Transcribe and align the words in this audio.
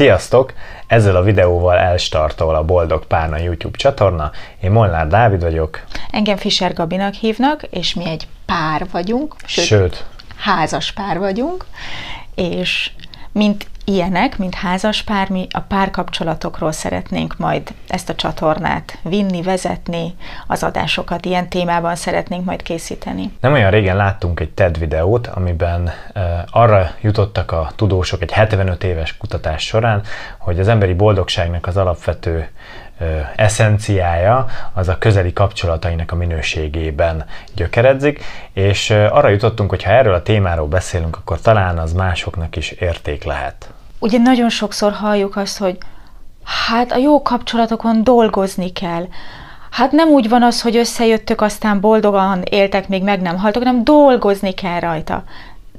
Sziasztok! 0.00 0.52
Ezzel 0.86 1.16
a 1.16 1.22
videóval 1.22 1.76
elstartol 1.76 2.54
a 2.54 2.64
Boldog 2.64 3.06
Párna 3.06 3.38
YouTube 3.38 3.76
csatorna. 3.76 4.30
Én 4.60 4.70
Molnár 4.70 5.06
Dávid 5.06 5.40
vagyok. 5.40 5.84
Engem 6.10 6.36
Fischer 6.36 6.72
Gabinak 6.72 7.14
hívnak, 7.14 7.62
és 7.62 7.94
mi 7.94 8.04
egy 8.08 8.28
pár 8.46 8.86
vagyunk, 8.92 9.34
sőt, 9.44 9.64
sőt. 9.64 10.04
házas 10.36 10.92
pár 10.92 11.18
vagyunk, 11.18 11.64
és 12.34 12.90
mint 13.32 13.66
ilyenek, 13.90 14.38
mint 14.38 14.54
házaspár, 14.54 15.28
mi 15.28 15.46
a 15.50 15.60
párkapcsolatokról 15.60 16.72
szeretnénk 16.72 17.36
majd 17.36 17.74
ezt 17.88 18.08
a 18.08 18.14
csatornát 18.14 18.98
vinni, 19.02 19.42
vezetni, 19.42 20.14
az 20.46 20.62
adásokat 20.62 21.24
ilyen 21.24 21.48
témában 21.48 21.96
szeretnénk 21.96 22.44
majd 22.44 22.62
készíteni. 22.62 23.32
Nem 23.40 23.52
olyan 23.52 23.70
régen 23.70 23.96
láttunk 23.96 24.40
egy 24.40 24.50
TED 24.50 24.78
videót, 24.78 25.26
amiben 25.26 25.82
uh, 26.14 26.22
arra 26.50 26.90
jutottak 27.00 27.52
a 27.52 27.70
tudósok 27.76 28.22
egy 28.22 28.32
75 28.32 28.84
éves 28.84 29.16
kutatás 29.16 29.62
során, 29.62 30.02
hogy 30.38 30.60
az 30.60 30.68
emberi 30.68 30.94
boldogságnak 30.94 31.66
az 31.66 31.76
alapvető 31.76 32.48
eszenciája 33.36 34.46
az 34.72 34.88
a 34.88 34.98
közeli 34.98 35.32
kapcsolatainak 35.32 36.12
a 36.12 36.16
minőségében 36.16 37.24
gyökeredzik, 37.54 38.24
és 38.52 38.90
arra 38.90 39.28
jutottunk, 39.28 39.70
hogy 39.70 39.82
ha 39.82 39.90
erről 39.90 40.14
a 40.14 40.22
témáról 40.22 40.66
beszélünk, 40.66 41.16
akkor 41.16 41.40
talán 41.40 41.78
az 41.78 41.92
másoknak 41.92 42.56
is 42.56 42.70
érték 42.70 43.24
lehet. 43.24 43.72
Ugye 44.00 44.18
nagyon 44.18 44.48
sokszor 44.48 44.92
halljuk 44.92 45.36
azt, 45.36 45.58
hogy 45.58 45.78
hát 46.44 46.92
a 46.92 46.96
jó 46.96 47.22
kapcsolatokon 47.22 48.04
dolgozni 48.04 48.72
kell. 48.72 49.06
Hát 49.70 49.92
nem 49.92 50.08
úgy 50.08 50.28
van 50.28 50.42
az, 50.42 50.62
hogy 50.62 50.76
összejöttök, 50.76 51.40
aztán 51.40 51.80
boldogan 51.80 52.42
éltek, 52.42 52.88
még 52.88 53.02
meg 53.02 53.20
nem 53.20 53.38
haltok, 53.38 53.62
hanem 53.64 53.84
dolgozni 53.84 54.52
kell 54.52 54.80
rajta 54.80 55.24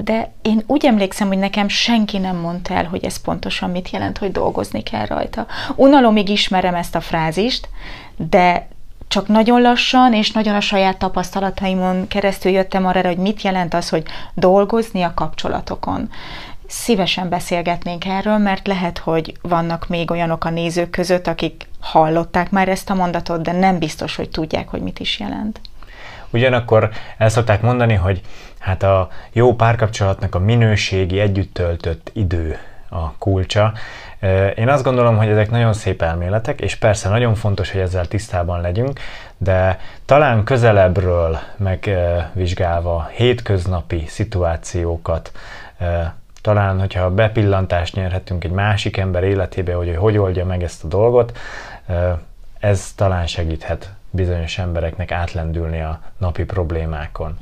de 0.03 0.31
én 0.41 0.63
úgy 0.67 0.85
emlékszem, 0.85 1.27
hogy 1.27 1.38
nekem 1.38 1.67
senki 1.67 2.17
nem 2.17 2.35
mondta 2.35 2.73
el, 2.73 2.85
hogy 2.85 3.05
ez 3.05 3.18
pontosan 3.18 3.70
mit 3.70 3.90
jelent, 3.90 4.18
hogy 4.18 4.31
dolgozni 4.31 4.84
kell 4.84 5.05
rajta. 5.05 5.46
Unalomig 5.76 6.29
ismerem 6.29 6.76
ezt 6.76 6.96
a 6.96 7.01
frázist, 7.01 7.70
de 8.29 8.68
csak 9.12 9.27
nagyon 9.27 9.62
lassan 9.62 10.13
és 10.13 10.31
nagyon 10.31 10.55
a 10.55 10.62
saját 10.62 10.98
tapasztalataimon 10.98 12.07
keresztül 12.07 12.51
jöttem 12.51 12.85
arra, 12.85 13.07
hogy 13.07 13.18
mit 13.18 13.41
jelent 13.41 13.73
az, 13.73 13.90
hogy 13.90 14.03
dolgozni 14.34 15.01
a 15.01 15.13
kapcsolatokon. 15.13 16.09
Szívesen 16.68 17.29
beszélgetnénk 17.29 18.05
erről, 18.05 18.37
mert 18.37 18.68
lehet, 18.68 18.98
hogy 18.98 19.34
vannak 19.41 19.87
még 19.87 20.12
olyanok 20.12 20.45
a 20.45 20.49
nézők 20.49 20.90
között, 20.90 21.27
akik 21.27 21.68
hallották 21.79 22.49
már 22.49 22.70
ezt 22.70 22.90
a 22.90 22.93
mondatot, 22.93 23.41
de 23.41 23.51
nem 23.51 23.79
biztos, 23.79 24.15
hogy 24.15 24.29
tudják, 24.29 24.68
hogy 24.68 24.81
mit 24.81 24.99
is 24.99 25.20
jelent. 25.20 25.59
Ugyanakkor 26.29 26.90
el 27.18 27.29
szokták 27.29 27.62
mondani, 27.62 27.93
hogy 27.93 28.21
hát 28.59 28.84
a 28.84 29.09
jó 29.31 29.55
párkapcsolatnak 29.55 30.35
a 30.35 30.40
minőségi 30.40 31.20
együtt 31.20 31.53
töltött 31.53 32.12
idő 32.13 32.57
a 32.90 33.12
kulcsa. 33.12 33.73
Én 34.55 34.70
azt 34.70 34.84
gondolom, 34.84 35.18
hogy 35.18 35.27
ezek 35.27 35.52
nagyon 35.52 35.74
szép 35.74 36.02
elméletek, 36.02 36.62
és 36.62 36.76
persze 36.76 37.10
nagyon 37.10 37.36
fontos, 37.36 37.72
hogy 37.72 37.82
ezzel 37.82 38.08
tisztában 38.08 38.62
legyünk, 38.62 39.00
de 39.38 39.80
talán 40.05 40.44
közelebbről 40.44 41.40
megvizsgálva 41.58 43.10
hétköznapi 43.12 44.04
szituációkat, 44.08 45.32
talán, 46.42 46.80
hogyha 46.80 47.12
bepillantást 47.12 47.96
nyerhetünk 47.96 48.44
egy 48.44 48.52
másik 48.52 48.98
ember 48.98 49.24
életébe, 49.24 49.74
hogy 49.74 49.96
hogy 49.96 50.18
oldja 50.18 50.46
meg 50.46 50.64
ezt 50.64 50.84
a 50.84 50.88
dolgot, 50.88 51.38
ez 52.60 52.92
talán 52.96 53.27
segíthet 53.27 53.90
bizonyos 54.10 54.58
embereknek 54.58 55.12
átlendülni 55.12 55.82
a 55.82 55.99
napi 56.18 56.44
problémákon. 56.44 57.38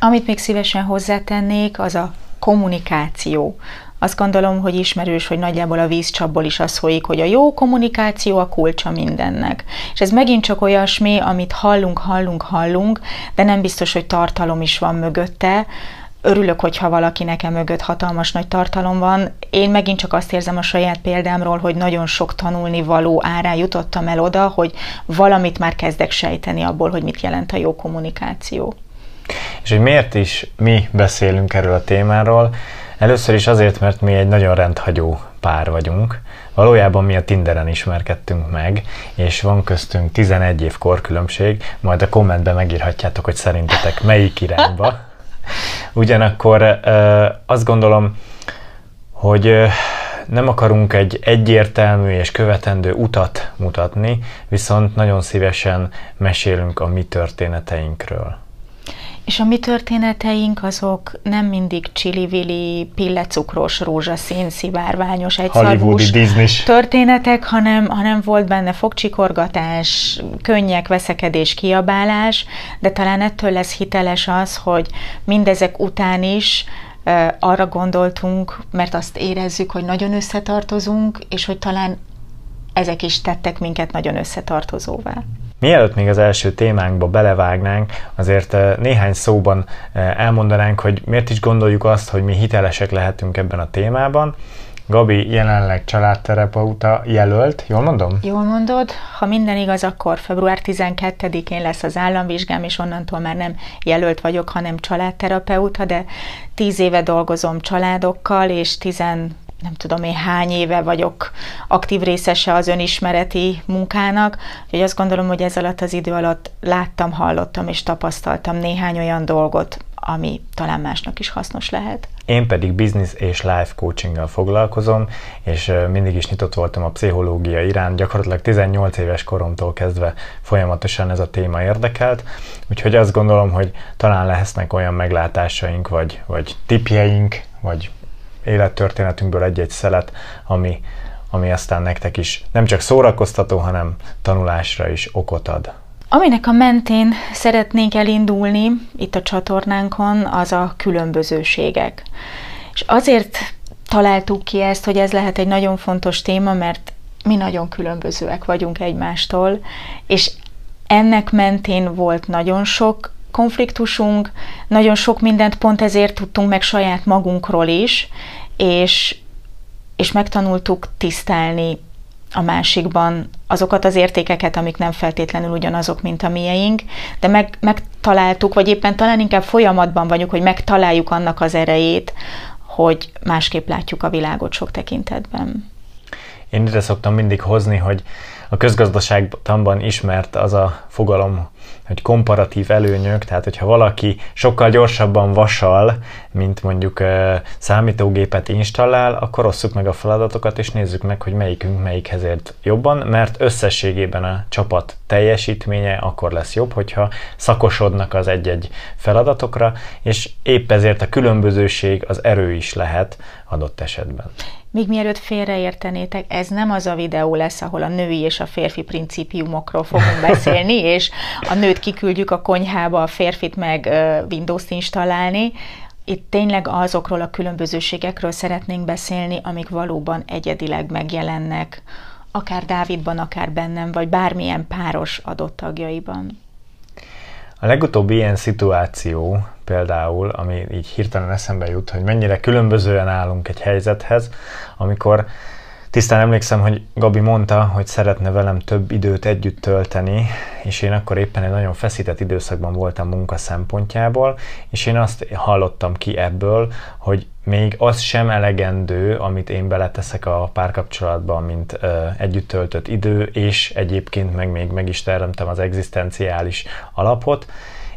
Amit 0.00 0.26
még 0.26 0.38
szívesen 0.38 0.82
hozzátennék, 0.82 1.78
az 1.78 1.94
a 1.94 2.12
kommunikáció. 2.38 3.58
Azt 4.04 4.16
gondolom, 4.16 4.60
hogy 4.60 4.74
ismerős, 4.74 5.26
hogy 5.26 5.38
nagyjából 5.38 5.78
a 5.78 5.86
vízcsapból 5.86 6.44
is 6.44 6.60
az 6.60 6.78
folyik, 6.78 7.04
hogy 7.04 7.20
a 7.20 7.24
jó 7.24 7.54
kommunikáció 7.54 8.38
a 8.38 8.48
kulcsa 8.48 8.90
mindennek. 8.90 9.64
És 9.94 10.00
ez 10.00 10.10
megint 10.10 10.44
csak 10.44 10.62
olyasmi, 10.62 11.18
amit 11.18 11.52
hallunk, 11.52 11.98
hallunk, 11.98 12.42
hallunk, 12.42 13.00
de 13.34 13.42
nem 13.42 13.60
biztos, 13.60 13.92
hogy 13.92 14.06
tartalom 14.06 14.62
is 14.62 14.78
van 14.78 14.94
mögötte. 14.94 15.66
Örülök, 16.20 16.60
hogyha 16.60 16.88
valaki 16.88 17.24
nekem 17.24 17.52
mögött 17.52 17.80
hatalmas 17.80 18.32
nagy 18.32 18.48
tartalom 18.48 18.98
van. 18.98 19.34
Én 19.50 19.70
megint 19.70 19.98
csak 19.98 20.12
azt 20.12 20.32
érzem 20.32 20.56
a 20.56 20.62
saját 20.62 20.98
példámról, 20.98 21.58
hogy 21.58 21.74
nagyon 21.74 22.06
sok 22.06 22.34
tanulni 22.34 22.82
való 22.82 23.22
árán 23.24 23.56
jutottam 23.56 24.08
el 24.08 24.18
oda, 24.18 24.48
hogy 24.48 24.72
valamit 25.06 25.58
már 25.58 25.74
kezdek 25.74 26.10
sejteni 26.10 26.62
abból, 26.62 26.90
hogy 26.90 27.02
mit 27.02 27.20
jelent 27.20 27.52
a 27.52 27.56
jó 27.56 27.76
kommunikáció. 27.76 28.74
És 29.62 29.70
hogy 29.70 29.80
miért 29.80 30.14
is 30.14 30.46
mi 30.56 30.88
beszélünk 30.90 31.54
erről 31.54 31.74
a 31.74 31.84
témáról? 31.84 32.54
Először 32.98 33.34
is 33.34 33.46
azért, 33.46 33.80
mert 33.80 34.00
mi 34.00 34.14
egy 34.14 34.28
nagyon 34.28 34.54
rendhagyó 34.54 35.20
pár 35.40 35.70
vagyunk. 35.70 36.20
Valójában 36.54 37.04
mi 37.04 37.16
a 37.16 37.24
Tinderen 37.24 37.68
ismerkedtünk 37.68 38.50
meg, 38.50 38.82
és 39.14 39.40
van 39.40 39.64
köztünk 39.64 40.12
11 40.12 40.62
év 40.62 40.78
korkülönbség, 40.78 41.62
majd 41.80 42.02
a 42.02 42.08
kommentben 42.08 42.54
megírhatjátok, 42.54 43.24
hogy 43.24 43.34
szerintetek 43.34 44.02
melyik 44.02 44.40
irányba. 44.40 44.98
Ugyanakkor 45.92 46.80
azt 47.46 47.64
gondolom, 47.64 48.18
hogy 49.10 49.66
nem 50.26 50.48
akarunk 50.48 50.92
egy 50.92 51.18
egyértelmű 51.22 52.10
és 52.10 52.30
követendő 52.30 52.92
utat 52.92 53.52
mutatni, 53.56 54.18
viszont 54.48 54.96
nagyon 54.96 55.20
szívesen 55.20 55.90
mesélünk 56.16 56.80
a 56.80 56.86
mi 56.86 57.04
történeteinkről. 57.04 58.43
És 59.24 59.40
a 59.40 59.44
mi 59.44 59.58
történeteink 59.58 60.62
azok 60.62 61.12
nem 61.22 61.46
mindig 61.46 61.92
csili-vili, 61.92 62.90
pillecukros, 62.94 63.80
rózsaszín, 63.80 64.50
szivárványos, 64.50 65.38
egyszarvús 65.38 66.10
történetek, 66.64 67.44
hanem, 67.44 67.86
hanem 67.86 68.20
volt 68.24 68.46
benne 68.46 68.72
fogcsikorgatás, 68.72 70.20
könnyek, 70.42 70.88
veszekedés, 70.88 71.54
kiabálás, 71.54 72.46
de 72.80 72.90
talán 72.90 73.20
ettől 73.20 73.50
lesz 73.50 73.76
hiteles 73.76 74.28
az, 74.28 74.56
hogy 74.56 74.88
mindezek 75.24 75.78
után 75.78 76.22
is 76.22 76.64
arra 77.38 77.66
gondoltunk, 77.66 78.58
mert 78.70 78.94
azt 78.94 79.16
érezzük, 79.16 79.70
hogy 79.70 79.84
nagyon 79.84 80.12
összetartozunk, 80.12 81.18
és 81.28 81.44
hogy 81.44 81.58
talán 81.58 81.98
ezek 82.72 83.02
is 83.02 83.20
tettek 83.20 83.58
minket 83.58 83.92
nagyon 83.92 84.16
összetartozóvá. 84.16 85.22
Mielőtt 85.64 85.94
még 85.94 86.08
az 86.08 86.18
első 86.18 86.52
témánkba 86.52 87.06
belevágnánk, 87.06 87.92
azért 88.14 88.56
néhány 88.78 89.12
szóban 89.12 89.64
elmondanánk, 90.16 90.80
hogy 90.80 91.02
miért 91.04 91.30
is 91.30 91.40
gondoljuk 91.40 91.84
azt, 91.84 92.10
hogy 92.10 92.22
mi 92.24 92.34
hitelesek 92.34 92.90
lehetünk 92.90 93.36
ebben 93.36 93.58
a 93.58 93.70
témában. 93.70 94.34
Gabi 94.86 95.30
jelenleg 95.30 95.84
családterapeuta 95.84 97.02
jelölt, 97.04 97.64
jól 97.66 97.80
mondom? 97.80 98.18
Jól 98.22 98.42
mondod. 98.42 98.90
Ha 99.18 99.26
minden 99.26 99.56
igaz, 99.56 99.84
akkor 99.84 100.18
február 100.18 100.58
12-én 100.64 101.62
lesz 101.62 101.82
az 101.82 101.96
államvizsgám, 101.96 102.62
és 102.64 102.78
onnantól 102.78 103.18
már 103.18 103.36
nem 103.36 103.56
jelölt 103.84 104.20
vagyok, 104.20 104.48
hanem 104.48 104.78
családterapeuta, 104.78 105.84
de 105.84 106.04
tíz 106.54 106.78
éve 106.78 107.02
dolgozom 107.02 107.60
családokkal, 107.60 108.48
és 108.48 108.78
tizen 108.78 109.36
nem 109.64 109.74
tudom 109.74 110.02
én 110.02 110.14
hány 110.14 110.50
éve 110.50 110.82
vagyok 110.82 111.32
aktív 111.68 112.00
részese 112.00 112.54
az 112.54 112.68
önismereti 112.68 113.62
munkának, 113.66 114.38
hogy 114.70 114.80
azt 114.80 114.96
gondolom, 114.96 115.26
hogy 115.26 115.42
ez 115.42 115.56
alatt 115.56 115.80
az 115.80 115.92
idő 115.92 116.12
alatt 116.12 116.50
láttam, 116.60 117.12
hallottam 117.12 117.68
és 117.68 117.82
tapasztaltam 117.82 118.56
néhány 118.56 118.98
olyan 118.98 119.24
dolgot, 119.24 119.84
ami 119.94 120.40
talán 120.54 120.80
másnak 120.80 121.18
is 121.18 121.28
hasznos 121.28 121.70
lehet. 121.70 122.08
Én 122.24 122.46
pedig 122.46 122.72
business 122.72 123.12
és 123.12 123.42
life 123.42 123.72
coachinggal 123.76 124.26
foglalkozom, 124.26 125.08
és 125.42 125.72
mindig 125.92 126.14
is 126.14 126.28
nyitott 126.28 126.54
voltam 126.54 126.82
a 126.84 126.90
pszichológia 126.90 127.62
iránt, 127.62 127.96
gyakorlatilag 127.96 128.40
18 128.40 128.98
éves 128.98 129.24
koromtól 129.24 129.72
kezdve 129.72 130.14
folyamatosan 130.40 131.10
ez 131.10 131.18
a 131.18 131.30
téma 131.30 131.62
érdekelt, 131.62 132.24
úgyhogy 132.70 132.94
azt 132.94 133.12
gondolom, 133.12 133.50
hogy 133.50 133.70
talán 133.96 134.26
lehetnek 134.26 134.72
olyan 134.72 134.94
meglátásaink, 134.94 135.88
vagy, 135.88 136.22
vagy 136.26 136.56
tipjeink, 136.66 137.40
vagy 137.60 137.90
élettörténetünkből 138.44 139.42
egy-egy 139.42 139.70
szelet, 139.70 140.12
ami, 140.46 140.80
ami 141.30 141.52
aztán 141.52 141.82
nektek 141.82 142.16
is 142.16 142.44
nem 142.52 142.64
csak 142.64 142.80
szórakoztató, 142.80 143.58
hanem 143.58 143.94
tanulásra 144.22 144.88
is 144.88 145.08
okot 145.12 145.48
ad. 145.48 145.72
Aminek 146.08 146.46
a 146.46 146.52
mentén 146.52 147.12
szeretnénk 147.32 147.94
elindulni 147.94 148.70
itt 148.96 149.14
a 149.14 149.22
csatornánkon, 149.22 150.24
az 150.24 150.52
a 150.52 150.74
különbözőségek. 150.76 152.02
És 152.72 152.84
azért 152.86 153.38
találtuk 153.88 154.44
ki 154.44 154.60
ezt, 154.60 154.84
hogy 154.84 154.96
ez 154.96 155.12
lehet 155.12 155.38
egy 155.38 155.46
nagyon 155.46 155.76
fontos 155.76 156.22
téma, 156.22 156.52
mert 156.52 156.92
mi 157.24 157.36
nagyon 157.36 157.68
különbözőek 157.68 158.44
vagyunk 158.44 158.80
egymástól, 158.80 159.60
és 160.06 160.30
ennek 160.86 161.30
mentén 161.30 161.94
volt 161.94 162.28
nagyon 162.28 162.64
sok 162.64 163.13
konfliktusunk, 163.34 164.30
nagyon 164.68 164.94
sok 164.94 165.20
mindent 165.20 165.54
pont 165.54 165.82
ezért 165.82 166.14
tudtunk 166.14 166.48
meg 166.48 166.62
saját 166.62 167.04
magunkról 167.04 167.66
is, 167.66 168.08
és, 168.56 169.16
és 169.96 170.12
megtanultuk 170.12 170.88
tisztelni 170.98 171.78
a 172.32 172.40
másikban 172.40 173.28
azokat 173.46 173.84
az 173.84 173.94
értékeket, 173.94 174.56
amik 174.56 174.76
nem 174.76 174.92
feltétlenül 174.92 175.50
ugyanazok, 175.50 176.02
mint 176.02 176.22
a 176.22 176.28
mieink, 176.28 176.82
de 177.20 177.28
meg, 177.28 177.56
megtaláltuk, 177.60 178.54
vagy 178.54 178.68
éppen 178.68 178.96
talán 178.96 179.20
inkább 179.20 179.42
folyamatban 179.42 180.08
vagyunk, 180.08 180.30
hogy 180.30 180.42
megtaláljuk 180.42 181.10
annak 181.10 181.40
az 181.40 181.54
erejét, 181.54 182.12
hogy 182.66 183.12
másképp 183.24 183.68
látjuk 183.68 184.02
a 184.02 184.10
világot 184.10 184.52
sok 184.52 184.70
tekintetben. 184.70 185.70
én 186.50 186.66
ide 186.66 186.80
szoktam 186.80 187.14
mindig 187.14 187.40
hozni, 187.40 187.76
hogy 187.76 188.02
a 188.48 188.56
közgazdaságtanban 188.56 189.80
ismert 189.80 190.36
az 190.36 190.52
a 190.52 190.84
fogalom, 190.88 191.48
hogy 191.86 192.02
komparatív 192.02 192.70
előnyök, 192.70 193.24
tehát 193.24 193.44
hogyha 193.44 193.66
valaki 193.66 194.16
sokkal 194.32 194.70
gyorsabban 194.70 195.32
vasal, 195.32 195.98
mint 196.30 196.62
mondjuk 196.62 197.02
számítógépet 197.58 198.48
installál, 198.48 199.14
akkor 199.14 199.46
osszuk 199.46 199.74
meg 199.74 199.86
a 199.86 199.92
feladatokat, 199.92 200.58
és 200.58 200.70
nézzük 200.70 201.02
meg, 201.02 201.22
hogy 201.22 201.32
melyikünk 201.32 201.82
melyikhez 201.82 202.22
ért 202.22 202.54
jobban, 202.62 202.96
mert 202.96 203.40
összességében 203.40 204.24
a 204.24 204.44
csapat 204.48 204.96
teljesítménye 205.06 205.94
akkor 205.94 206.32
lesz 206.32 206.54
jobb, 206.54 206.72
hogyha 206.72 207.10
szakosodnak 207.36 208.14
az 208.14 208.28
egy-egy 208.28 208.68
feladatokra, 208.96 209.72
és 210.02 210.30
épp 210.42 210.72
ezért 210.72 211.02
a 211.02 211.08
különbözőség 211.08 212.04
az 212.08 212.24
erő 212.24 212.52
is 212.52 212.74
lehet 212.74 213.18
adott 213.48 213.80
esetben. 213.80 214.30
Még 214.70 214.88
mielőtt 214.88 215.18
félreértenétek, 215.18 216.24
ez 216.28 216.48
nem 216.48 216.70
az 216.70 216.86
a 216.86 216.94
videó 216.94 217.34
lesz, 217.34 217.62
ahol 217.62 217.82
a 217.82 217.88
női 217.88 218.18
és 218.18 218.40
a 218.40 218.46
férfi 218.46 218.82
principiumokról 218.82 219.84
fogunk 219.84 220.20
beszélni, 220.20 220.74
és 220.74 221.10
a 221.40 221.53
nőt 221.54 221.78
kiküldjük 221.78 222.30
a 222.30 222.42
konyhába, 222.42 223.02
a 223.02 223.06
férfit 223.06 223.56
meg 223.56 223.88
Windows-t 224.30 224.70
installálni. 224.70 225.52
Itt 226.04 226.30
tényleg 226.30 226.68
azokról 226.68 227.20
a 227.20 227.30
különbözőségekről 227.30 228.30
szeretnénk 228.30 228.84
beszélni, 228.84 229.40
amik 229.42 229.68
valóban 229.68 230.22
egyedileg 230.26 230.90
megjelennek, 230.90 231.82
akár 232.30 232.64
Dávidban, 232.64 233.18
akár 233.18 233.50
bennem, 233.50 233.92
vagy 233.92 234.08
bármilyen 234.08 234.66
páros 234.66 235.20
adott 235.24 235.56
tagjaiban. 235.56 236.42
A 237.60 237.66
legutóbbi 237.66 238.14
ilyen 238.14 238.36
szituáció 238.36 239.46
például, 239.64 240.28
ami 240.28 240.66
így 240.72 240.86
hirtelen 240.86 241.30
eszembe 241.30 241.66
jut, 241.66 241.90
hogy 241.90 242.02
mennyire 242.02 242.40
különbözően 242.40 243.08
állunk 243.08 243.48
egy 243.48 243.60
helyzethez, 243.60 244.30
amikor 244.76 245.26
Tisztán 245.94 246.20
emlékszem, 246.20 246.60
hogy 246.60 246.82
Gabi 246.94 247.20
mondta, 247.20 247.64
hogy 247.64 247.86
szeretne 247.86 248.30
velem 248.30 248.58
több 248.58 248.90
időt 248.90 249.24
együtt 249.24 249.60
tölteni, 249.60 250.26
és 250.62 250.82
én 250.82 250.92
akkor 250.92 251.18
éppen 251.18 251.42
egy 251.42 251.50
nagyon 251.50 251.72
feszített 251.72 252.20
időszakban 252.20 252.72
voltam 252.72 253.08
munka 253.08 253.36
szempontjából, 253.36 254.38
és 254.70 254.86
én 254.86 254.96
azt 254.96 255.26
hallottam 255.32 255.94
ki 255.94 256.16
ebből, 256.16 256.72
hogy 256.98 257.26
még 257.44 257.74
az 257.78 258.00
sem 258.00 258.30
elegendő, 258.30 259.16
amit 259.16 259.50
én 259.50 259.68
beleteszek 259.68 260.26
a 260.26 260.50
párkapcsolatban, 260.52 261.42
mint 261.42 261.78
ö, 261.80 262.06
együtt 262.18 262.48
töltött 262.48 262.88
idő, 262.88 263.22
és 263.22 263.70
egyébként 263.70 264.36
meg 264.36 264.50
még 264.50 264.70
meg 264.70 264.88
is 264.88 265.02
teremtem 265.02 265.48
az 265.48 265.58
egzisztenciális 265.58 266.64
alapot, 266.92 267.46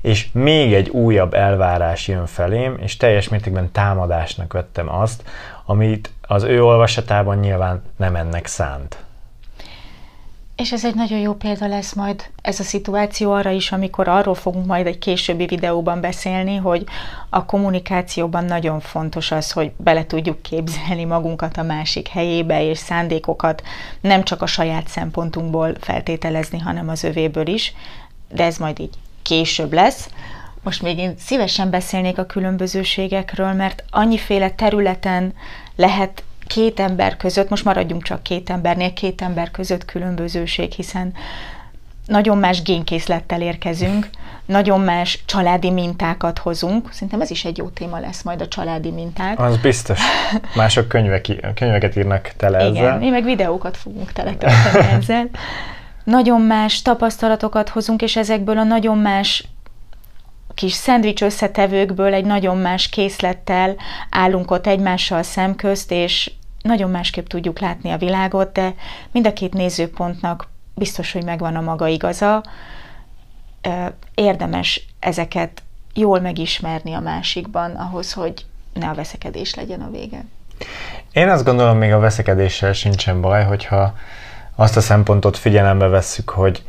és 0.02 0.28
még 0.32 0.74
egy 0.74 0.90
újabb 0.90 1.34
elvárás 1.34 2.08
jön 2.08 2.26
felém, 2.26 2.78
és 2.80 2.98
teljes 2.98 3.30
mértékben 3.30 3.72
támadásnak 3.72 4.54
vettem 4.54 4.94
azt, 4.94 5.24
amit 5.66 6.12
az 6.28 6.44
ő 6.44 6.64
olvasatában 6.64 7.38
nyilván 7.38 7.84
nem 7.98 8.16
ennek 8.16 8.46
szánt. 8.46 8.98
És 10.56 10.72
ez 10.72 10.86
egy 10.86 10.96
nagyon 10.96 11.20
jó 11.20 11.34
példa 11.34 11.68
lesz 11.68 11.94
majd 11.94 12.24
ez 12.42 12.60
a 12.60 12.64
szituáció 12.64 13.32
arra 13.32 13.50
is, 13.50 13.72
amikor 13.72 14.08
arról 14.08 14.36
fogunk 14.36 14.66
majd 14.66 14.88
egy 14.88 15.00
későbbi 15.00 15.46
videóban 15.46 16.02
beszélni, 16.02 16.56
hogy 16.56 16.84
a 17.30 17.46
kommunikációban 17.46 18.46
nagyon 18.46 18.80
fontos 18.80 19.32
az, 19.32 19.52
hogy 19.52 19.72
bele 19.78 20.06
tudjuk 20.06 20.42
képzelni 20.42 21.04
magunkat 21.04 21.58
a 21.58 21.64
másik 21.64 22.08
helyébe, 22.08 22.64
és 22.64 22.78
szándékokat 22.78 23.64
nem 24.02 24.24
csak 24.24 24.42
a 24.42 24.46
saját 24.46 24.88
szempontunkból 24.88 25.76
feltételezni, 25.80 26.60
hanem 26.60 26.90
az 26.90 27.04
övéből 27.04 27.48
is, 27.48 27.74
de 28.32 28.44
ez 28.44 28.58
majd 28.58 28.80
így 28.80 28.94
később 29.22 29.74
lesz. 29.74 30.10
Most 30.64 30.82
még 30.82 30.98
én 30.98 31.14
szívesen 31.18 31.70
beszélnék 31.70 32.18
a 32.18 32.26
különbözőségekről, 32.26 33.54
mert 33.54 33.84
annyiféle 33.90 34.50
területen 34.50 35.34
lehet 35.78 36.24
két 36.48 36.80
ember 36.80 37.18
között, 37.18 37.50
most 37.50 37.66
maradjunk 37.66 38.04
csak 38.04 38.24
két 38.24 38.50
embernél, 38.50 38.94
két 38.94 39.22
ember 39.22 39.52
között 39.52 39.86
különbözőség, 39.86 40.72
hiszen 40.72 41.14
nagyon 42.06 42.38
más 42.38 42.62
génkészlettel 42.62 43.42
érkezünk, 43.42 44.10
nagyon 44.46 44.82
más 44.82 45.24
családi 45.26 45.72
mintákat 45.72 46.40
hozunk. 46.40 46.92
Szerintem 46.92 47.22
ez 47.22 47.32
is 47.32 47.46
egy 47.46 47.58
jó 47.58 47.68
téma 47.68 48.00
lesz 48.00 48.22
majd 48.22 48.42
a 48.42 48.48
családi 48.48 48.92
minták. 48.92 49.40
Az 49.40 49.58
biztos. 49.58 50.00
Mások 50.56 50.88
könyvek, 50.88 51.54
könyveket 51.56 51.96
írnak 51.96 52.32
tele 52.38 52.58
ezzel. 52.58 52.72
Igen, 52.72 52.98
mi 52.98 53.10
meg 53.10 53.24
videókat 53.24 53.78
fogunk 53.78 54.12
teletölteni 54.12 54.88
ezzel. 54.92 55.30
Nagyon 56.04 56.42
más 56.42 56.82
tapasztalatokat 56.82 57.70
hozunk, 57.70 58.02
és 58.02 58.16
ezekből 58.16 58.58
a 58.58 58.64
nagyon 58.64 58.98
más 58.98 59.48
kis 60.58 60.74
szendvics 60.74 61.22
összetevőkből 61.22 62.14
egy 62.14 62.26
nagyon 62.26 62.58
más 62.58 62.90
készlettel 62.90 63.76
állunk 64.10 64.52
ott 64.52 64.68
egymással 64.68 65.24
szemközt, 65.24 65.92
és 65.92 66.32
nagyon 66.62 66.90
másképp 66.90 67.28
tudjuk 67.28 67.60
látni 67.60 67.92
a 67.92 67.98
világot, 67.98 68.52
de 68.52 68.74
mind 69.12 69.28
a 69.28 69.34
két 69.34 69.54
nézőpontnak 69.54 70.48
biztos, 70.76 71.12
hogy 71.12 71.24
megvan 71.24 71.56
a 71.56 71.62
maga 71.62 71.88
igaza. 71.88 72.44
Érdemes 74.14 74.88
ezeket 75.00 75.64
jól 75.94 76.20
megismerni 76.20 76.94
a 76.94 77.00
másikban, 77.00 77.72
ahhoz, 77.72 78.14
hogy 78.14 78.46
ne 78.74 78.90
a 78.90 78.94
veszekedés 78.94 79.56
legyen 79.56 79.82
a 79.82 79.92
vége. 79.92 80.26
Én 81.12 81.30
azt 81.30 81.46
gondolom, 81.46 81.78
még 81.78 81.92
a 81.92 82.00
veszekedéssel 82.00 82.74
sincsen 82.74 83.22
baj, 83.22 83.44
hogyha 83.44 83.94
azt 84.56 84.78
a 84.78 84.82
szempontot 84.82 85.38
figyelembe 85.38 85.88
vesszük, 85.88 86.30
hogy 86.30 86.64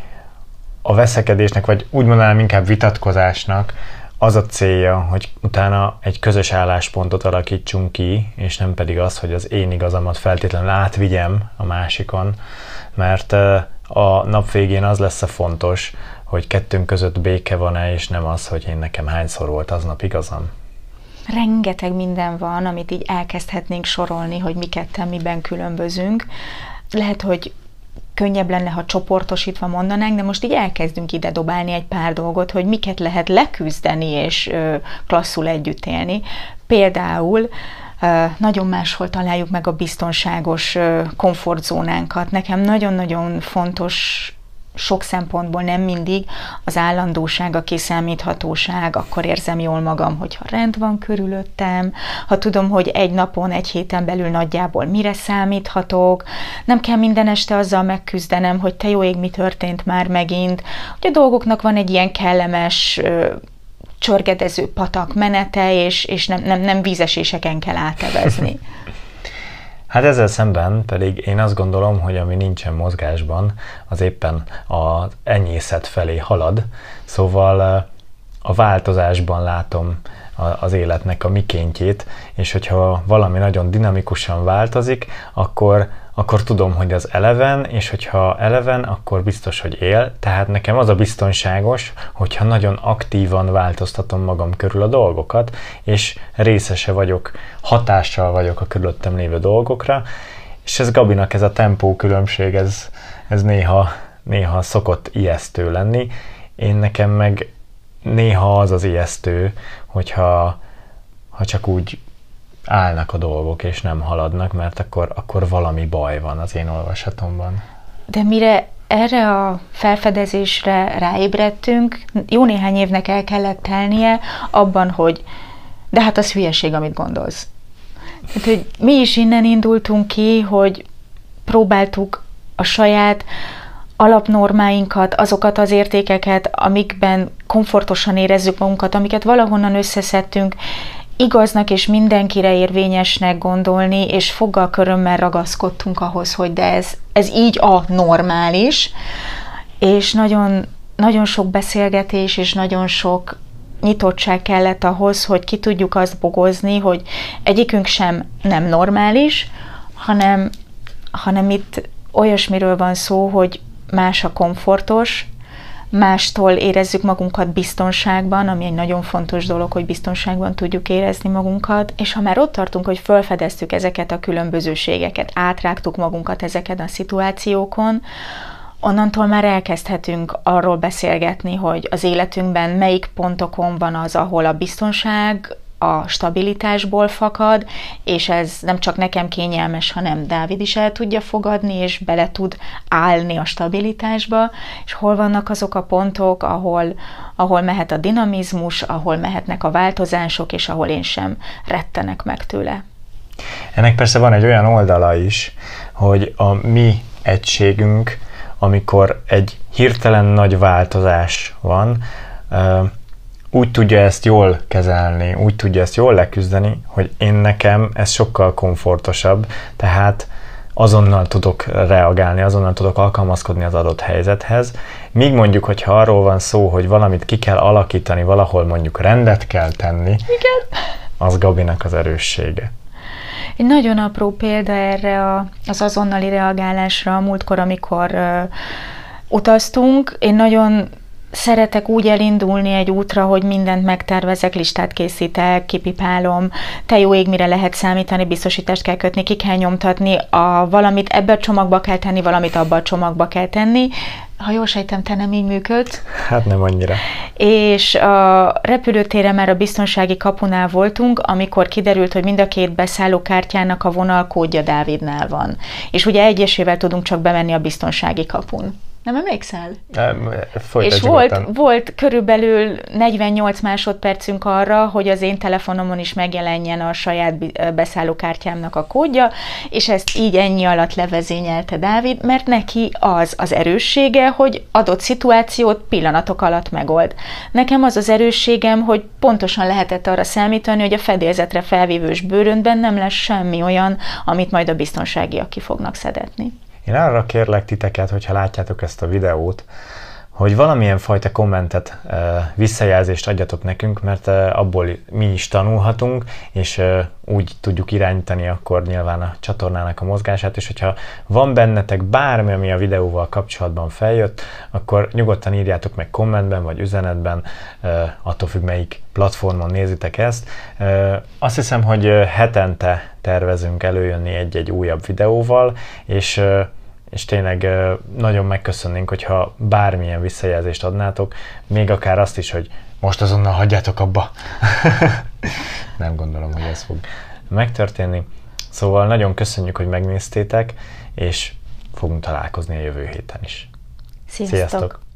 a 0.89 0.95
veszekedésnek, 0.95 1.67
vagy 1.67 1.87
úgy 1.91 2.05
mondanám 2.05 2.39
inkább 2.39 2.67
vitatkozásnak 2.67 3.75
az 4.19 4.37
a 4.37 4.47
célja, 4.47 4.99
hogy 4.99 5.33
utána 5.41 5.99
egy 6.01 6.19
közös 6.19 6.53
álláspontot 6.53 7.25
alakítsunk 7.25 7.93
ki, 7.93 8.33
és 8.37 8.57
nem 8.57 8.75
pedig 8.75 8.99
az, 8.99 9.19
hogy 9.19 9.33
az 9.33 9.53
én 9.53 9.71
igazamat 9.71 10.19
feltétlenül 10.19 10.69
átvigyem 10.69 11.51
a 11.57 11.65
másikon, 11.65 12.35
mert 12.95 13.33
a 13.89 14.27
nap 14.27 14.51
végén 14.51 14.85
az 14.85 14.99
lesz 14.99 15.23
a 15.23 15.27
fontos, 15.27 15.93
hogy 16.25 16.47
kettőnk 16.47 16.87
között 16.87 17.21
béke 17.21 17.57
van-e, 17.57 17.93
és 17.93 18.09
nem 18.09 18.25
az, 18.27 18.47
hogy 18.47 18.67
én 18.69 18.79
nekem 18.79 19.07
hányszor 19.07 19.49
volt 19.49 19.71
aznap 19.71 20.03
igazam. 20.03 20.51
Rengeteg 21.35 21.93
minden 21.93 22.39
van, 22.39 22.67
amit 22.67 22.91
így 22.91 23.05
elkezdhetnénk 23.07 23.85
sorolni, 23.85 24.39
hogy 24.39 24.55
mi 24.55 24.67
ketten 24.67 25.09
miben 25.09 25.41
különbözünk. 25.41 26.27
Lehet, 26.91 27.23
hogy 27.23 27.53
könnyebb 28.19 28.51
lenne, 28.51 28.71
ha 28.71 28.85
csoportosítva 28.85 29.67
mondanánk, 29.67 30.17
de 30.17 30.23
most 30.23 30.45
így 30.45 30.53
elkezdünk 30.53 31.13
ide 31.13 31.31
dobálni 31.31 31.73
egy 31.73 31.85
pár 31.85 32.13
dolgot, 32.13 32.51
hogy 32.51 32.65
miket 32.65 32.99
lehet 33.01 33.29
leküzdeni 33.29 34.07
és 34.07 34.51
klasszul 35.07 35.49
együtt 35.49 35.87
élni. 35.87 36.23
Például 36.67 37.49
nagyon 38.37 38.67
máshol 38.67 39.11
találjuk 39.11 39.51
meg 39.51 39.67
a 39.67 39.73
biztonságos 39.73 40.79
komfortzónánkat. 41.17 42.31
Nekem 42.31 42.61
nagyon-nagyon 42.61 43.41
fontos 43.41 44.33
sok 44.79 45.03
szempontból 45.03 45.63
nem 45.63 45.81
mindig 45.81 46.25
az 46.65 46.77
állandóság, 46.77 47.57
a 47.57 47.63
kiszámíthatóság, 47.63 48.97
akkor 48.97 49.27
érzem 49.27 49.59
jól 49.59 49.81
magam, 49.81 50.19
hogyha 50.19 50.45
rend 50.49 50.79
van 50.79 50.99
körülöttem, 50.99 51.93
ha 52.27 52.39
tudom, 52.39 52.69
hogy 52.69 52.89
egy 52.89 53.11
napon, 53.11 53.51
egy 53.51 53.69
héten 53.69 54.05
belül 54.05 54.29
nagyjából 54.29 54.85
mire 54.85 55.13
számíthatok, 55.13 56.25
nem 56.65 56.81
kell 56.81 56.97
minden 56.97 57.29
este 57.29 57.57
azzal 57.57 57.83
megküzdenem, 57.83 58.59
hogy 58.59 58.75
te 58.75 58.89
jó 58.89 59.03
ég, 59.03 59.17
mi 59.17 59.31
történt 59.31 59.87
már 59.87 60.09
megint, 60.09 60.63
hogy 61.01 61.11
a 61.11 61.19
dolgoknak 61.19 61.63
van 61.63 61.77
egy 61.77 61.91
ilyen 61.91 62.13
kellemes 62.13 63.01
csörgedező 63.99 64.73
patak 64.73 65.15
menete, 65.15 65.85
és, 65.85 66.05
és 66.05 66.27
nem, 66.27 66.43
nem, 66.43 66.61
nem 66.61 66.83
vízeséseken 66.83 67.59
kell 67.59 67.77
átevezni. 67.77 68.59
Hát 69.89 70.05
ezzel 70.05 70.27
szemben 70.27 70.85
pedig 70.85 71.27
én 71.27 71.41
azt 71.41 71.55
gondolom, 71.55 72.01
hogy 72.01 72.17
ami 72.17 72.35
nincsen 72.35 72.75
mozgásban, 72.75 73.53
az 73.89 74.01
éppen 74.01 74.45
az 74.67 75.13
enyészet 75.23 75.87
felé 75.87 76.17
halad, 76.17 76.65
szóval 77.05 77.89
a 78.43 78.53
változásban 78.53 79.43
látom 79.43 80.01
az 80.61 80.73
életnek 80.73 81.25
a 81.25 81.29
mikéntjét, 81.29 82.07
és 82.35 82.53
hogyha 82.53 83.03
valami 83.07 83.39
nagyon 83.39 83.71
dinamikusan 83.71 84.45
változik, 84.45 85.07
akkor 85.33 85.89
akkor 86.19 86.43
tudom, 86.43 86.75
hogy 86.75 86.93
az 86.93 87.09
eleven, 87.13 87.65
és 87.65 87.91
hogyha 87.91 88.39
eleven, 88.39 88.83
akkor 88.83 89.23
biztos, 89.23 89.61
hogy 89.61 89.83
él. 89.83 90.15
Tehát 90.19 90.49
nekem 90.49 90.79
az 90.79 90.89
a 90.89 90.95
biztonságos, 90.95 91.93
hogyha 92.13 92.45
nagyon 92.45 92.75
aktívan 92.75 93.53
változtatom 93.53 94.21
magam 94.21 94.57
körül 94.57 94.83
a 94.83 94.87
dolgokat, 94.87 95.57
és 95.83 96.19
részese 96.35 96.93
vagyok, 96.93 97.31
hatással 97.61 98.33
vagyok 98.33 98.61
a 98.61 98.67
körülöttem 98.67 99.17
lévő 99.17 99.39
dolgokra, 99.39 100.03
és 100.65 100.79
ez 100.79 100.91
Gabinak 100.91 101.35
ez 101.35 101.43
a 101.43 101.53
tempó 101.53 101.97
különbség, 101.97 102.55
ez, 102.55 102.91
ez 103.29 103.43
néha, 103.43 103.89
néha 104.23 104.63
szokott 104.63 105.11
ijesztő 105.13 105.71
lenni. 105.71 106.09
Én 106.55 106.77
nekem 106.77 107.11
meg 107.11 107.53
néha 108.03 108.61
az 108.61 108.71
az 108.71 108.85
ijesztő, 108.85 109.53
hogyha 109.87 110.61
ha 111.29 111.45
csak 111.45 111.67
úgy 111.67 111.99
állnak 112.69 113.13
a 113.13 113.19
dolgok, 113.19 113.63
és 113.63 113.83
nem 113.83 114.01
haladnak, 114.01 114.53
mert 114.53 114.81
akkor, 114.81 115.13
akkor 115.15 115.49
valami 115.49 115.87
baj 115.87 116.21
van 116.21 116.39
az 116.39 116.57
én 116.57 116.69
olvasatomban. 116.69 117.63
De 118.07 118.23
mire 118.23 118.69
erre 118.87 119.31
a 119.31 119.61
felfedezésre 119.71 120.99
ráébredtünk, 120.99 121.99
jó 122.29 122.45
néhány 122.45 122.77
évnek 122.77 123.09
el 123.09 123.25
kellett 123.25 123.63
telnie 123.63 124.21
abban, 124.51 124.91
hogy 124.91 125.25
de 125.91 126.03
hát 126.03 126.19
az 126.19 126.33
hülyeség, 126.33 126.75
amit 126.75 126.95
gondolsz. 126.95 127.47
Tehát, 128.27 128.49
hogy 128.49 128.67
mi 128.79 128.93
is 128.93 129.17
innen 129.17 129.45
indultunk 129.45 130.07
ki, 130.07 130.41
hogy 130.41 130.85
próbáltuk 131.45 132.23
a 132.57 132.63
saját 132.63 133.25
alapnormáinkat, 133.97 135.15
azokat 135.15 135.59
az 135.59 135.71
értékeket, 135.71 136.51
amikben 136.53 137.31
komfortosan 137.47 138.17
érezzük 138.17 138.59
magunkat, 138.59 138.95
amiket 138.95 139.25
valahonnan 139.25 139.75
összeszedtünk, 139.75 140.55
igaznak 141.21 141.71
és 141.71 141.87
mindenkire 141.87 142.55
érvényesnek 142.55 143.39
gondolni, 143.39 144.09
és 144.09 144.31
foggal 144.31 144.71
körömmel 144.71 145.17
ragaszkodtunk 145.17 146.01
ahhoz, 146.01 146.35
hogy 146.35 146.53
de 146.53 146.63
ez, 146.63 146.93
ez 147.13 147.31
így 147.31 147.59
a 147.61 147.85
normális, 147.89 148.91
és 149.79 150.13
nagyon, 150.13 150.65
nagyon 150.97 151.25
sok 151.25 151.51
beszélgetés 151.51 152.37
és 152.37 152.53
nagyon 152.53 152.87
sok 152.87 153.39
nyitottság 153.81 154.43
kellett 154.43 154.85
ahhoz, 154.85 155.25
hogy 155.25 155.45
ki 155.45 155.59
tudjuk 155.59 155.95
azt 155.95 156.19
bogozni, 156.19 156.79
hogy 156.79 157.03
egyikünk 157.43 157.87
sem 157.87 158.25
nem 158.43 158.65
normális, 158.65 159.51
hanem, 159.95 160.51
hanem 161.11 161.51
itt 161.51 161.89
olyasmiről 162.13 162.77
van 162.77 162.95
szó, 162.95 163.29
hogy 163.29 163.61
más 163.91 164.25
a 164.25 164.33
komfortos, 164.33 165.27
mástól 165.91 166.51
érezzük 166.51 167.03
magunkat 167.03 167.49
biztonságban, 167.49 168.49
ami 168.49 168.65
egy 168.65 168.75
nagyon 168.75 169.03
fontos 169.03 169.47
dolog, 169.47 169.73
hogy 169.73 169.87
biztonságban 169.87 170.55
tudjuk 170.55 170.89
érezni 170.89 171.31
magunkat, 171.31 171.93
és 171.97 172.13
ha 172.13 172.21
már 172.21 172.39
ott 172.39 172.53
tartunk, 172.53 172.85
hogy 172.85 172.99
felfedeztük 172.99 173.73
ezeket 173.73 174.13
a 174.13 174.21
különbözőségeket, 174.21 175.31
átrágtuk 175.35 175.97
magunkat 175.97 176.43
ezeken 176.43 176.79
a 176.79 176.87
szituációkon, 176.87 178.03
onnantól 178.81 179.27
már 179.27 179.45
elkezdhetünk 179.45 180.39
arról 180.43 180.77
beszélgetni, 180.77 181.55
hogy 181.55 181.89
az 181.91 182.05
életünkben 182.05 182.71
melyik 182.71 183.11
pontokon 183.15 183.79
van 183.79 183.95
az, 183.95 184.17
ahol 184.17 184.47
a 184.47 184.53
biztonság 184.53 185.57
a 185.79 186.09
stabilitásból 186.09 187.09
fakad, 187.09 187.67
és 188.05 188.29
ez 188.29 188.59
nem 188.61 188.79
csak 188.79 188.97
nekem 188.97 189.29
kényelmes, 189.29 189.93
hanem 189.93 190.27
Dávid 190.27 190.61
is 190.61 190.77
el 190.77 190.93
tudja 190.93 191.21
fogadni, 191.21 191.75
és 191.75 191.99
bele 191.99 192.31
tud 192.31 192.57
állni 192.89 193.37
a 193.37 193.45
stabilitásba, 193.45 194.51
és 194.85 194.93
hol 194.93 195.17
vannak 195.17 195.49
azok 195.49 195.75
a 195.75 195.83
pontok, 195.83 196.43
ahol, 196.43 196.95
ahol 197.37 197.61
mehet 197.61 197.93
a 197.93 197.97
dinamizmus, 197.97 198.83
ahol 198.83 199.17
mehetnek 199.17 199.65
a 199.65 199.71
változások, 199.71 200.53
és 200.53 200.69
ahol 200.69 200.89
én 200.89 201.03
sem 201.03 201.37
rettenek 201.67 202.23
meg 202.23 202.47
tőle. 202.47 202.85
Ennek 203.75 203.95
persze 203.95 204.19
van 204.19 204.33
egy 204.33 204.45
olyan 204.45 204.67
oldala 204.67 205.15
is, 205.15 205.55
hogy 205.93 206.35
a 206.37 206.53
mi 206.53 207.03
egységünk, 207.23 208.19
amikor 208.59 209.23
egy 209.27 209.59
hirtelen 209.75 210.25
nagy 210.25 210.59
változás 210.59 211.57
van, 211.61 212.03
úgy 213.51 213.71
tudja 213.71 213.99
ezt 213.99 214.25
jól 214.25 214.61
kezelni, 214.69 215.35
úgy 215.35 215.57
tudja 215.57 215.83
ezt 215.83 215.97
jól 215.97 216.15
leküzdeni, 216.15 216.83
hogy 216.87 217.11
én 217.19 217.35
nekem 217.35 217.91
ez 217.95 218.11
sokkal 218.11 218.55
komfortosabb, 218.55 219.47
tehát 219.77 220.29
azonnal 220.75 221.27
tudok 221.27 221.65
reagálni, 221.67 222.41
azonnal 222.41 222.73
tudok 222.73 222.99
alkalmazkodni 222.99 223.65
az 223.65 223.75
adott 223.75 224.01
helyzethez. 224.01 224.73
Míg 225.11 225.33
mondjuk, 225.33 225.65
hogyha 225.65 226.01
arról 226.01 226.23
van 226.23 226.39
szó, 226.39 226.69
hogy 226.69 226.89
valamit 226.89 227.25
ki 227.25 227.39
kell 227.39 227.57
alakítani, 227.57 228.23
valahol 228.23 228.65
mondjuk 228.65 229.01
rendet 229.01 229.47
kell 229.47 229.71
tenni, 229.71 230.11
Igen. 230.11 230.81
az 231.19 231.39
Gabinak 231.39 231.85
az 231.85 231.95
erőssége. 231.95 232.73
Egy 233.57 233.67
nagyon 233.67 233.99
apró 233.99 234.37
példa 234.37 234.73
erre 234.73 235.35
a, 235.35 235.47
az 235.67 235.81
azonnali 235.81 236.29
reagálásra 236.29 237.17
a 237.17 237.21
múltkor, 237.21 237.59
amikor 237.59 238.11
uh, 238.13 238.43
utaztunk. 239.29 240.17
Én 240.19 240.35
nagyon 240.35 240.89
szeretek 241.31 241.89
úgy 241.89 242.07
elindulni 242.07 242.73
egy 242.73 242.91
útra, 242.91 243.25
hogy 243.25 243.43
mindent 243.43 243.85
megtervezek, 243.85 244.55
listát 244.55 244.93
készítek, 244.93 245.67
kipipálom, 245.67 246.51
te 246.87 246.99
jó 246.99 247.15
ég, 247.15 247.29
mire 247.29 247.47
lehet 247.47 247.75
számítani, 247.75 248.25
biztosítást 248.25 248.83
kell 248.83 248.97
kötni, 248.97 249.23
ki 249.23 249.37
kell 249.37 249.57
nyomtatni, 249.57 250.17
a, 250.31 250.69
valamit 250.71 251.09
ebbe 251.09 251.33
a 251.33 251.39
csomagba 251.39 251.81
kell 251.81 251.99
tenni, 251.99 252.23
valamit 252.23 252.57
abba 252.57 252.77
a 252.77 252.83
csomagba 252.83 253.29
kell 253.29 253.47
tenni. 253.47 253.89
Ha 254.37 254.51
jól 254.51 254.67
sejtem, 254.67 255.03
te 255.03 255.15
nem 255.15 255.33
így 255.33 255.45
működsz. 255.45 256.03
Hát 256.29 256.45
nem 256.45 256.63
annyira. 256.63 256.95
És 257.37 257.95
a 257.95 258.53
repülőtére 258.63 259.33
már 259.33 259.49
a 259.49 259.55
biztonsági 259.55 260.17
kapunál 260.17 260.69
voltunk, 260.69 261.19
amikor 261.19 261.69
kiderült, 261.69 262.13
hogy 262.13 262.25
mind 262.25 262.41
a 262.41 262.49
két 262.49 262.73
beszállókártyának 262.73 263.85
a 263.85 263.91
vonalkódja 263.91 264.63
Dávidnál 264.63 265.29
van. 265.29 265.57
És 265.91 266.07
ugye 266.07 266.25
egyesével 266.25 266.77
tudunk 266.77 267.03
csak 267.03 267.21
bemenni 267.21 267.53
a 267.53 267.59
biztonsági 267.59 268.27
kapun. 268.27 268.81
Nem 269.09 269.17
emlékszel? 269.17 269.71
Nem, 269.93 270.35
és 270.79 271.01
volt, 271.01 271.41
volt 271.55 271.95
körülbelül 271.95 272.77
48 272.93 273.61
másodpercünk 273.61 274.45
arra, 274.45 274.87
hogy 274.87 275.09
az 275.09 275.23
én 275.23 275.39
telefonomon 275.39 275.99
is 275.99 276.13
megjelenjen 276.13 276.81
a 276.81 276.93
saját 276.93 277.75
beszállókártyámnak 277.75 278.77
a 278.77 278.87
kódja, 278.87 279.31
és 279.71 279.89
ezt 279.89 280.17
így 280.17 280.37
ennyi 280.37 280.65
alatt 280.65 280.95
levezényelte 280.95 281.77
Dávid, 281.79 282.25
mert 282.25 282.47
neki 282.47 282.91
az 283.01 283.35
az 283.37 283.53
erőssége, 283.53 284.29
hogy 284.29 284.65
adott 284.71 285.01
szituációt 285.01 285.85
pillanatok 285.89 286.43
alatt 286.43 286.71
megold. 286.71 287.15
Nekem 287.53 287.83
az 287.83 287.97
az 287.97 288.09
erősségem, 288.09 288.83
hogy 288.83 289.05
pontosan 289.21 289.67
lehetett 289.67 290.07
arra 290.07 290.25
számítani, 290.25 290.83
hogy 290.83 290.93
a 290.93 290.99
fedélzetre 290.99 291.61
felvívős 291.63 292.21
bőröntben 292.21 292.79
nem 292.79 292.97
lesz 292.97 293.13
semmi 293.13 293.63
olyan, 293.63 293.99
amit 294.25 294.51
majd 294.51 294.69
a 294.69 294.75
biztonságiak 294.75 295.51
ki 295.51 295.61
fognak 295.61 295.95
szedetni. 295.95 296.53
Én 296.89 296.95
arra 296.95 297.27
kérlek 297.27 297.65
titeket, 297.65 298.11
hogyha 298.11 298.33
látjátok 298.33 298.83
ezt 298.83 299.03
a 299.03 299.07
videót, 299.07 299.65
hogy 300.29 300.57
valamilyen 300.57 300.99
fajta 300.99 301.33
kommentet, 301.33 301.99
visszajelzést 302.55 303.29
adjatok 303.29 303.63
nekünk, 303.63 304.03
mert 304.03 304.27
abból 304.29 304.89
mi 305.11 305.33
is 305.33 305.49
tanulhatunk, 305.49 306.25
és 306.53 306.83
úgy 307.25 307.53
tudjuk 307.61 307.93
irányítani 307.93 308.49
akkor 308.49 308.83
nyilván 308.83 309.23
a 309.23 309.35
csatornának 309.41 310.01
a 310.01 310.05
mozgását, 310.05 310.57
és 310.57 310.67
hogyha 310.67 310.95
van 311.27 311.55
bennetek 311.55 312.03
bármi, 312.03 312.53
ami 312.53 312.73
a 312.73 312.77
videóval 312.77 313.29
kapcsolatban 313.29 313.89
feljött, 313.89 314.41
akkor 314.71 315.09
nyugodtan 315.13 315.55
írjátok 315.55 315.95
meg 315.95 316.11
kommentben, 316.11 316.63
vagy 316.63 316.79
üzenetben, 316.79 317.43
attól 318.23 318.49
függ, 318.49 318.63
melyik 318.63 319.03
platformon 319.13 319.71
nézitek 319.71 320.19
ezt. 320.19 320.49
Azt 321.39 321.55
hiszem, 321.55 321.83
hogy 321.83 322.05
hetente 322.27 323.13
tervezünk 323.21 323.83
előjönni 323.83 324.35
egy-egy 324.35 324.71
újabb 324.71 325.07
videóval, 325.07 325.77
és 326.05 326.43
és 327.11 327.25
tényleg 327.25 327.69
nagyon 328.17 328.47
megköszönnénk, 328.47 329.09
hogyha 329.09 329.55
bármilyen 329.57 330.21
visszajelzést 330.21 330.85
adnátok, 330.85 331.35
még 331.67 331.91
akár 331.91 332.19
azt 332.19 332.39
is, 332.39 332.51
hogy 332.51 332.71
most 333.01 333.23
azonnal 333.23 333.53
hagyjátok 333.53 334.01
abba. 334.01 334.31
Nem 335.99 336.17
gondolom, 336.17 336.53
hogy 336.53 336.63
ez 336.63 336.83
fog 336.83 336.97
megtörténni. 337.49 338.27
Szóval 338.71 339.07
nagyon 339.07 339.35
köszönjük, 339.35 339.77
hogy 339.77 339.89
megnéztétek, 339.89 340.75
és 341.15 341.53
fogunk 341.95 342.21
találkozni 342.25 342.77
a 342.77 342.81
jövő 342.81 343.07
héten 343.07 343.41
is. 343.43 343.71
Sziasztok! 344.27 344.59
Sziasztok. 344.59 345.07